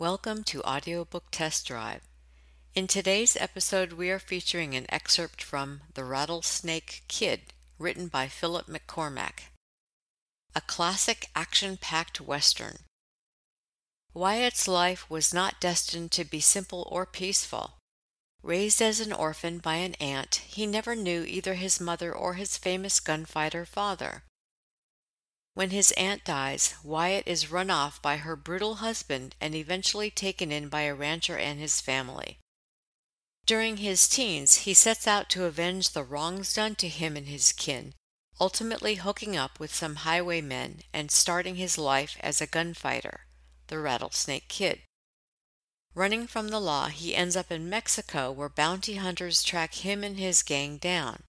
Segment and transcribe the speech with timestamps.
[0.00, 2.00] Welcome to Audiobook Test Drive.
[2.74, 8.66] In today's episode, we are featuring an excerpt from The Rattlesnake Kid, written by Philip
[8.66, 9.50] McCormack.
[10.54, 12.78] A classic action packed Western.
[14.14, 17.74] Wyatt's life was not destined to be simple or peaceful.
[18.42, 22.56] Raised as an orphan by an aunt, he never knew either his mother or his
[22.56, 24.22] famous gunfighter father.
[25.60, 30.50] When his aunt dies, Wyatt is run off by her brutal husband and eventually taken
[30.50, 32.38] in by a rancher and his family.
[33.44, 37.52] During his teens, he sets out to avenge the wrongs done to him and his
[37.52, 37.92] kin,
[38.40, 43.26] ultimately hooking up with some highwaymen and starting his life as a gunfighter,
[43.66, 44.80] the Rattlesnake Kid.
[45.94, 50.18] Running from the law, he ends up in Mexico where bounty hunters track him and
[50.18, 51.24] his gang down.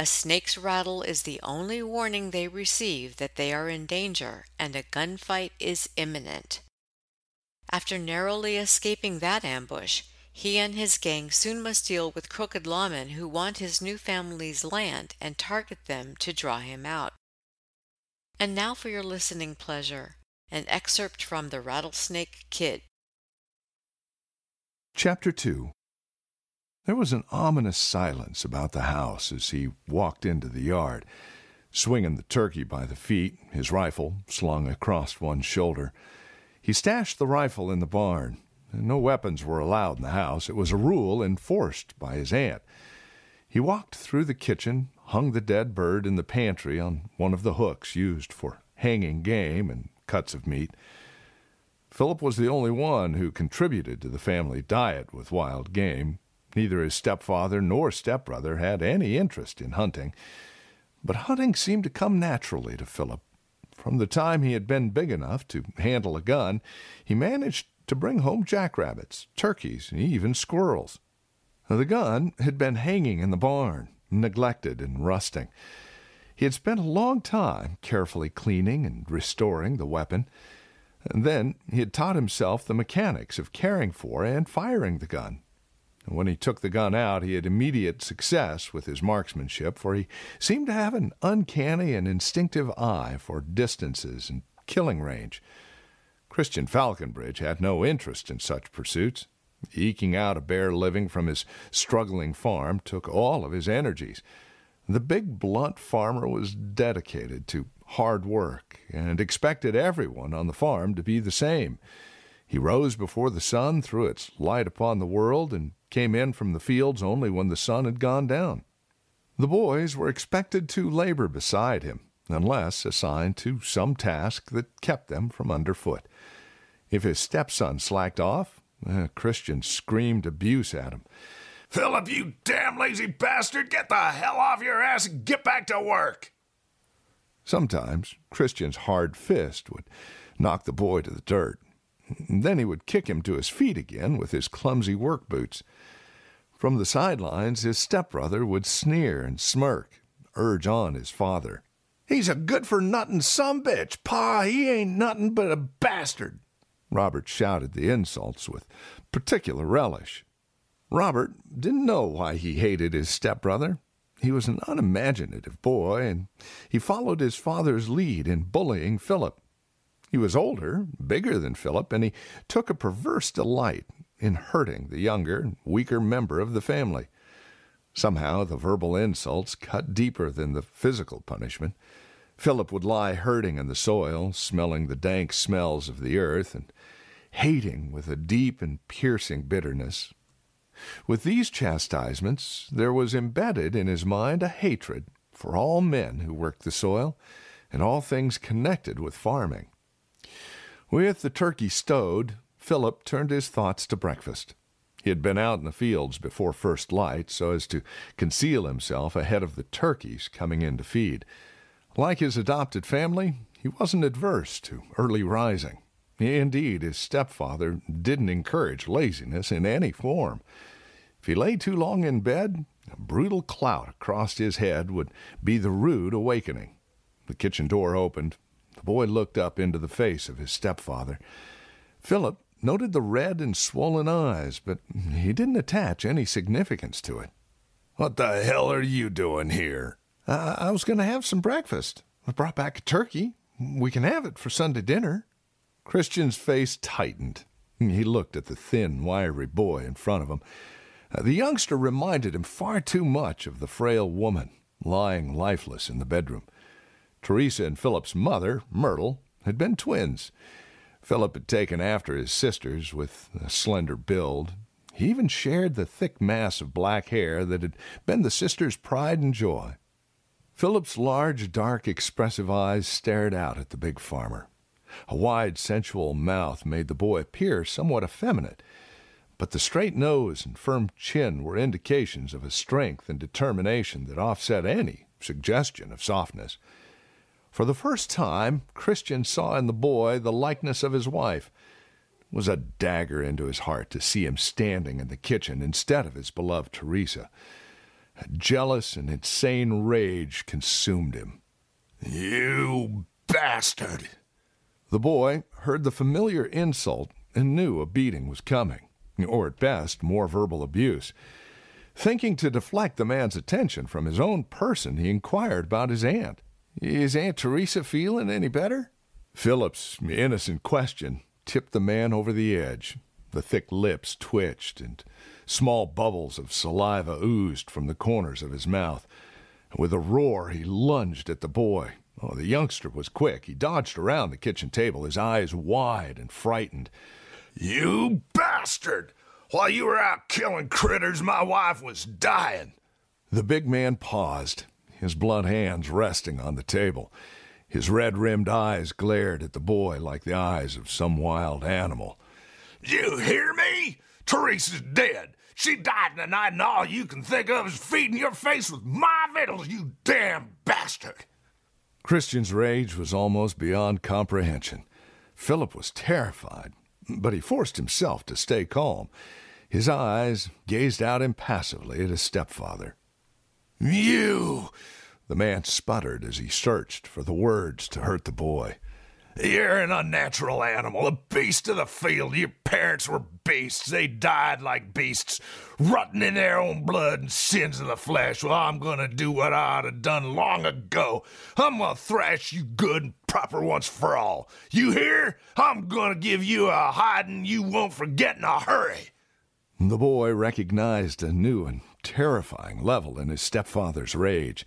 [0.00, 4.74] A snake's rattle is the only warning they receive that they are in danger and
[4.74, 6.60] a gunfight is imminent.
[7.70, 13.10] After narrowly escaping that ambush, he and his gang soon must deal with crooked lawmen
[13.10, 17.12] who want his new family's land and target them to draw him out.
[18.38, 20.16] And now for your listening pleasure
[20.50, 22.80] an excerpt from The Rattlesnake Kid.
[24.94, 25.72] Chapter 2
[26.90, 31.04] There was an ominous silence about the house as he walked into the yard,
[31.70, 35.92] swinging the turkey by the feet, his rifle slung across one shoulder.
[36.60, 38.38] He stashed the rifle in the barn.
[38.72, 40.48] No weapons were allowed in the house.
[40.48, 42.62] It was a rule enforced by his aunt.
[43.48, 47.44] He walked through the kitchen, hung the dead bird in the pantry on one of
[47.44, 50.72] the hooks used for hanging game and cuts of meat.
[51.88, 56.18] Philip was the only one who contributed to the family diet with wild game.
[56.54, 60.14] Neither his stepfather nor stepbrother had any interest in hunting.
[61.04, 63.20] But hunting seemed to come naturally to Philip.
[63.74, 66.60] From the time he had been big enough to handle a gun,
[67.04, 70.98] he managed to bring home jackrabbits, turkeys, and even squirrels.
[71.68, 75.48] The gun had been hanging in the barn, neglected and rusting.
[76.34, 80.28] He had spent a long time carefully cleaning and restoring the weapon.
[81.10, 85.42] And then he had taught himself the mechanics of caring for and firing the gun.
[86.10, 89.94] And when he took the gun out, he had immediate success with his marksmanship, for
[89.94, 90.08] he
[90.40, 95.40] seemed to have an uncanny and instinctive eye for distances and killing range.
[96.28, 99.28] Christian Falconbridge had no interest in such pursuits.
[99.72, 104.20] Eking out a bare living from his struggling farm took all of his energies.
[104.88, 110.96] The big, blunt farmer was dedicated to hard work and expected everyone on the farm
[110.96, 111.78] to be the same.
[112.48, 116.52] He rose before the sun threw its light upon the world and came in from
[116.52, 118.64] the fields only when the sun had gone down.
[119.38, 125.08] The boys were expected to labor beside him, unless assigned to some task that kept
[125.08, 126.06] them from underfoot.
[126.90, 128.60] If his stepson slacked off,
[129.14, 131.02] Christian screamed abuse at him.
[131.68, 135.80] Philip, you damn lazy bastard, get the hell off your ass and get back to
[135.80, 136.32] work.
[137.44, 139.84] Sometimes Christian's hard fist would
[140.38, 141.60] knock the boy to the dirt.
[142.28, 145.62] Then he would kick him to his feet again with his clumsy work boots.
[146.56, 150.02] From the sidelines, his stepbrother would sneer and smirk,
[150.36, 151.62] urge on his father.
[152.06, 154.02] He's a good for nothing some bitch.
[154.04, 156.40] Pa, he ain't nothing but a bastard.
[156.90, 158.66] Robert shouted the insults with
[159.12, 160.24] particular relish.
[160.90, 163.78] Robert didn't know why he hated his stepbrother.
[164.20, 166.26] He was an unimaginative boy, and
[166.68, 169.39] he followed his father's lead in bullying Philip.
[170.10, 172.12] He was older, bigger than Philip, and he
[172.48, 173.86] took a perverse delight
[174.18, 177.06] in hurting the younger, weaker member of the family.
[177.94, 181.74] Somehow the verbal insults cut deeper than the physical punishment.
[182.36, 186.72] Philip would lie hurting in the soil, smelling the dank smells of the earth, and
[187.32, 190.12] hating with a deep and piercing bitterness.
[191.06, 196.34] With these chastisements, there was embedded in his mind a hatred for all men who
[196.34, 197.16] worked the soil
[197.72, 199.66] and all things connected with farming.
[200.90, 204.54] With the turkey stowed, Philip turned his thoughts to breakfast.
[205.02, 207.82] He had been out in the fields before first light so as to
[208.16, 211.24] conceal himself ahead of the turkeys coming in to feed.
[211.96, 215.78] Like his adopted family, he wasn't adverse to early rising.
[216.18, 220.42] Indeed, his stepfather didn't encourage laziness in any form.
[221.20, 225.10] If he lay too long in bed, a brutal clout across his head would
[225.42, 226.74] be the rude awakening.
[227.26, 228.36] The kitchen door opened.
[228.76, 231.18] The boy looked up into the face of his stepfather.
[232.00, 234.78] Philip noted the red and swollen eyes, but
[235.12, 237.30] he didn't attach any significance to it.
[237.96, 239.98] What the hell are you doing here?
[240.26, 242.02] Uh, I was going to have some breakfast.
[242.26, 243.34] I brought back a turkey.
[243.58, 245.26] We can have it for Sunday dinner.
[245.84, 247.44] Christian's face tightened.
[247.78, 250.40] He looked at the thin, wiry boy in front of him.
[251.12, 254.50] Uh, the youngster reminded him far too much of the frail woman
[254.84, 256.42] lying lifeless in the bedroom.
[257.22, 260.32] Teresa and Philip's mother, Myrtle, had been twins.
[261.02, 264.52] Philip had taken after his sisters with a slender build.
[264.92, 267.76] He even shared the thick mass of black hair that had
[268.06, 269.76] been the sisters' pride and joy.
[270.54, 274.48] Philip's large, dark, expressive eyes stared out at the big farmer.
[275.08, 278.62] A wide, sensual mouth made the boy appear somewhat effeminate,
[279.38, 284.18] but the straight nose and firm chin were indications of a strength and determination that
[284.18, 286.58] offset any suggestion of softness.
[287.50, 291.50] For the first time, Christian saw in the boy the likeness of his wife.
[292.20, 296.06] It was a dagger into his heart to see him standing in the kitchen instead
[296.06, 297.28] of his beloved Teresa.
[298.20, 301.42] A jealous and insane rage consumed him.
[302.06, 304.08] You bastard!
[304.90, 308.88] The boy heard the familiar insult and knew a beating was coming,
[309.26, 311.12] or at best, more verbal abuse.
[311.94, 316.40] Thinking to deflect the man's attention from his own person, he inquired about his aunt.
[316.80, 318.90] Is Aunt Teresa feeling any better?
[319.34, 322.98] Philip's innocent question tipped the man over the edge.
[323.32, 325.02] The thick lips twitched, and
[325.46, 329.06] small bubbles of saliva oozed from the corners of his mouth.
[329.76, 331.92] With a roar, he lunged at the boy.
[332.22, 333.46] Oh, the youngster was quick.
[333.46, 336.90] He dodged around the kitchen table, his eyes wide and frightened.
[337.54, 339.12] You bastard!
[339.50, 342.74] While you were out killing critters, my wife was dying.
[343.30, 344.64] The big man paused,
[345.00, 347.12] his blunt hands resting on the table.
[347.66, 352.18] His red rimmed eyes glared at the boy like the eyes of some wild animal.
[352.82, 354.00] You hear me?
[354.26, 355.36] Teresa's dead.
[355.54, 358.70] She died in the night, and all you can think of is feeding your face
[358.70, 361.26] with my victuals, you damn bastard.
[362.02, 364.84] Christian's rage was almost beyond comprehension.
[365.34, 366.72] Philip was terrified,
[367.08, 369.08] but he forced himself to stay calm.
[369.68, 372.96] His eyes gazed out impassively at his stepfather.
[373.80, 374.68] You!
[375.28, 378.76] The man sputtered as he searched for the words to hurt the boy.
[379.42, 382.36] You're an unnatural animal, a beast of the field.
[382.36, 383.88] Your parents were beasts.
[383.88, 385.40] They died like beasts,
[385.78, 388.44] rotting in their own blood and sins of the flesh.
[388.44, 391.24] Well, I'm going to do what I ought to done long ago.
[391.56, 394.50] I'm to thrash you good and proper once for all.
[394.72, 395.38] You hear?
[395.56, 399.10] I'm to give you a hiding you won't forget in a hurry.
[399.78, 404.66] The boy recognized a new and terrifying level in his stepfather's rage.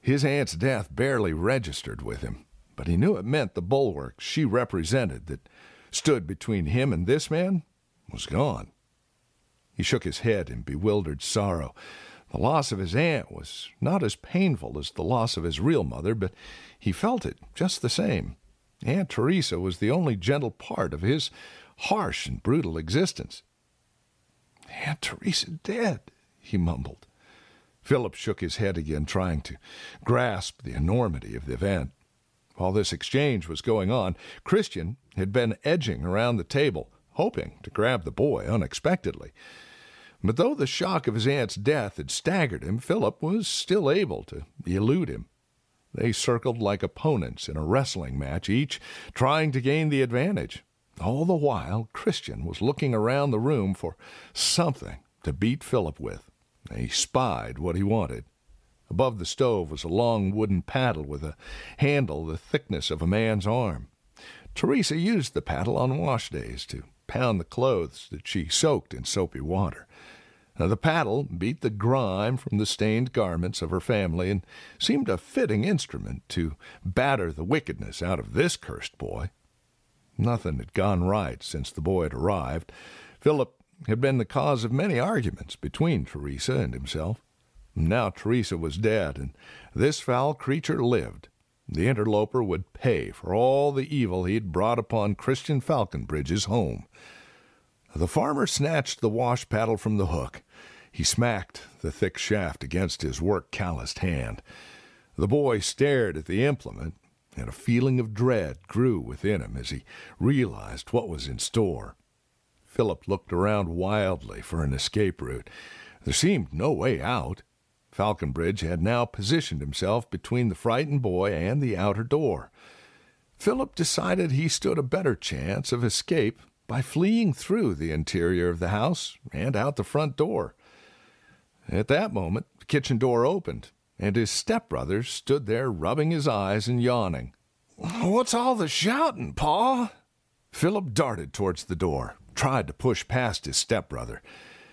[0.00, 2.44] His aunt's death barely registered with him,
[2.76, 5.48] but he knew it meant the bulwark she represented that
[5.90, 7.62] stood between him and this man
[8.10, 8.70] was gone.
[9.74, 11.74] He shook his head in bewildered sorrow.
[12.30, 15.84] The loss of his aunt was not as painful as the loss of his real
[15.84, 16.32] mother, but
[16.78, 18.36] he felt it just the same.
[18.84, 21.30] Aunt Teresa was the only gentle part of his
[21.76, 23.42] harsh and brutal existence.
[24.84, 26.00] Aunt Teresa dead,
[26.46, 27.06] he mumbled.
[27.82, 29.56] Philip shook his head again, trying to
[30.04, 31.92] grasp the enormity of the event.
[32.56, 37.70] While this exchange was going on, Christian had been edging around the table, hoping to
[37.70, 39.32] grab the boy unexpectedly.
[40.24, 44.24] But though the shock of his aunt's death had staggered him, Philip was still able
[44.24, 45.26] to elude him.
[45.94, 48.80] They circled like opponents in a wrestling match, each
[49.14, 50.64] trying to gain the advantage.
[51.00, 53.96] All the while, Christian was looking around the room for
[54.32, 56.30] something to beat Philip with.
[56.74, 58.24] He spied what he wanted.
[58.88, 61.36] Above the stove was a long wooden paddle with a
[61.78, 63.88] handle the thickness of a man's arm.
[64.54, 69.04] Teresa used the paddle on wash days to pound the clothes that she soaked in
[69.04, 69.86] soapy water.
[70.58, 74.46] Now, the paddle beat the grime from the stained garments of her family and
[74.78, 79.30] seemed a fitting instrument to batter the wickedness out of this cursed boy.
[80.16, 82.72] Nothing had gone right since the boy had arrived.
[83.20, 83.55] Philip
[83.86, 87.22] had been the cause of many arguments between Teresa and himself.
[87.74, 89.36] Now Teresa was dead, and
[89.74, 91.28] this foul creature lived.
[91.68, 96.86] The interloper would pay for all the evil he had brought upon Christian Falconbridge's home.
[97.94, 100.42] The farmer snatched the wash paddle from the hook.
[100.92, 104.42] He smacked the thick shaft against his work calloused hand.
[105.16, 106.94] The boy stared at the implement,
[107.36, 109.84] and a feeling of dread grew within him as he
[110.18, 111.96] realized what was in store.
[112.76, 115.48] Philip looked around wildly for an escape route.
[116.04, 117.40] There seemed no way out.
[117.90, 122.50] Falconbridge had now positioned himself between the frightened boy and the outer door.
[123.38, 128.58] Philip decided he stood a better chance of escape by fleeing through the interior of
[128.58, 130.54] the house and out the front door.
[131.70, 136.68] At that moment, the kitchen door opened, and his stepbrother stood there rubbing his eyes
[136.68, 137.32] and yawning.
[137.76, 139.92] What's all the shouting, Pa?
[140.52, 142.18] Philip darted towards the door.
[142.36, 144.22] Tried to push past his stepbrother.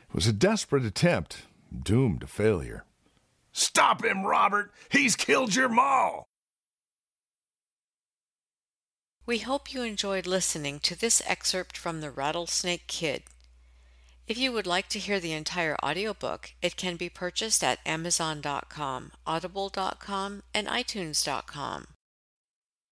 [0.09, 1.43] It was a desperate attempt,
[1.73, 2.85] doomed to failure.
[3.51, 4.71] Stop him, Robert!
[4.89, 6.21] He's killed your ma!
[9.25, 13.23] We hope you enjoyed listening to this excerpt from The Rattlesnake Kid.
[14.27, 19.11] If you would like to hear the entire audiobook, it can be purchased at Amazon.com,
[19.25, 21.87] Audible.com, and iTunes.com.